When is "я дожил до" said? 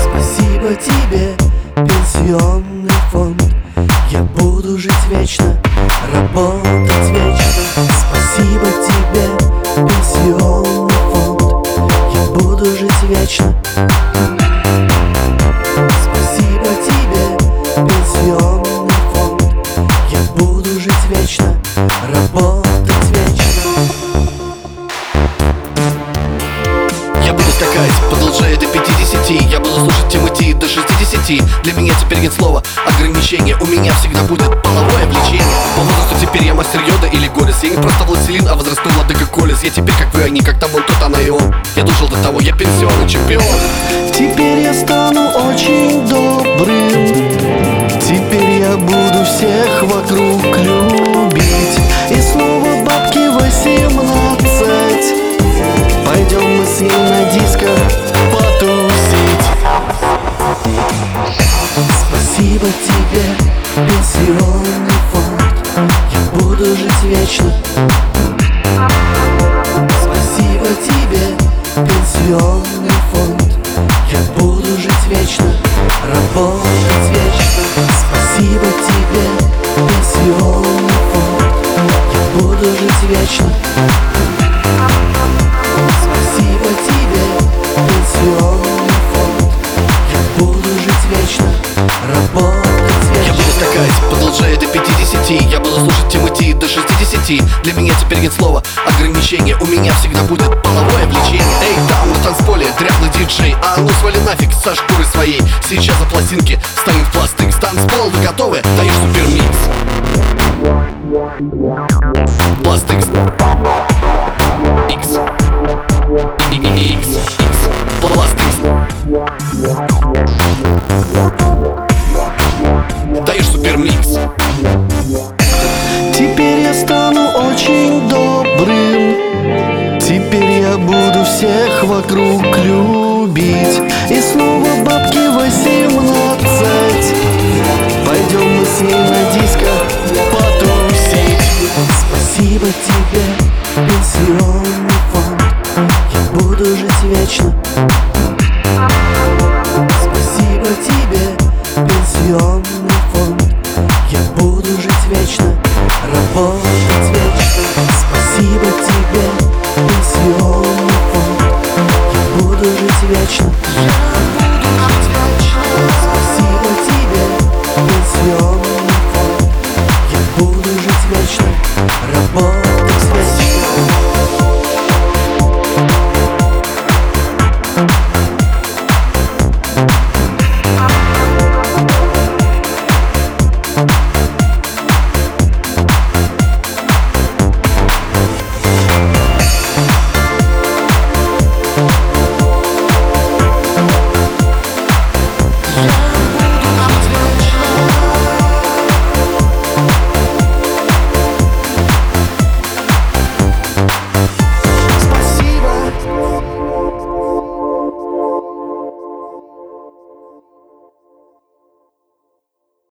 41.76-42.16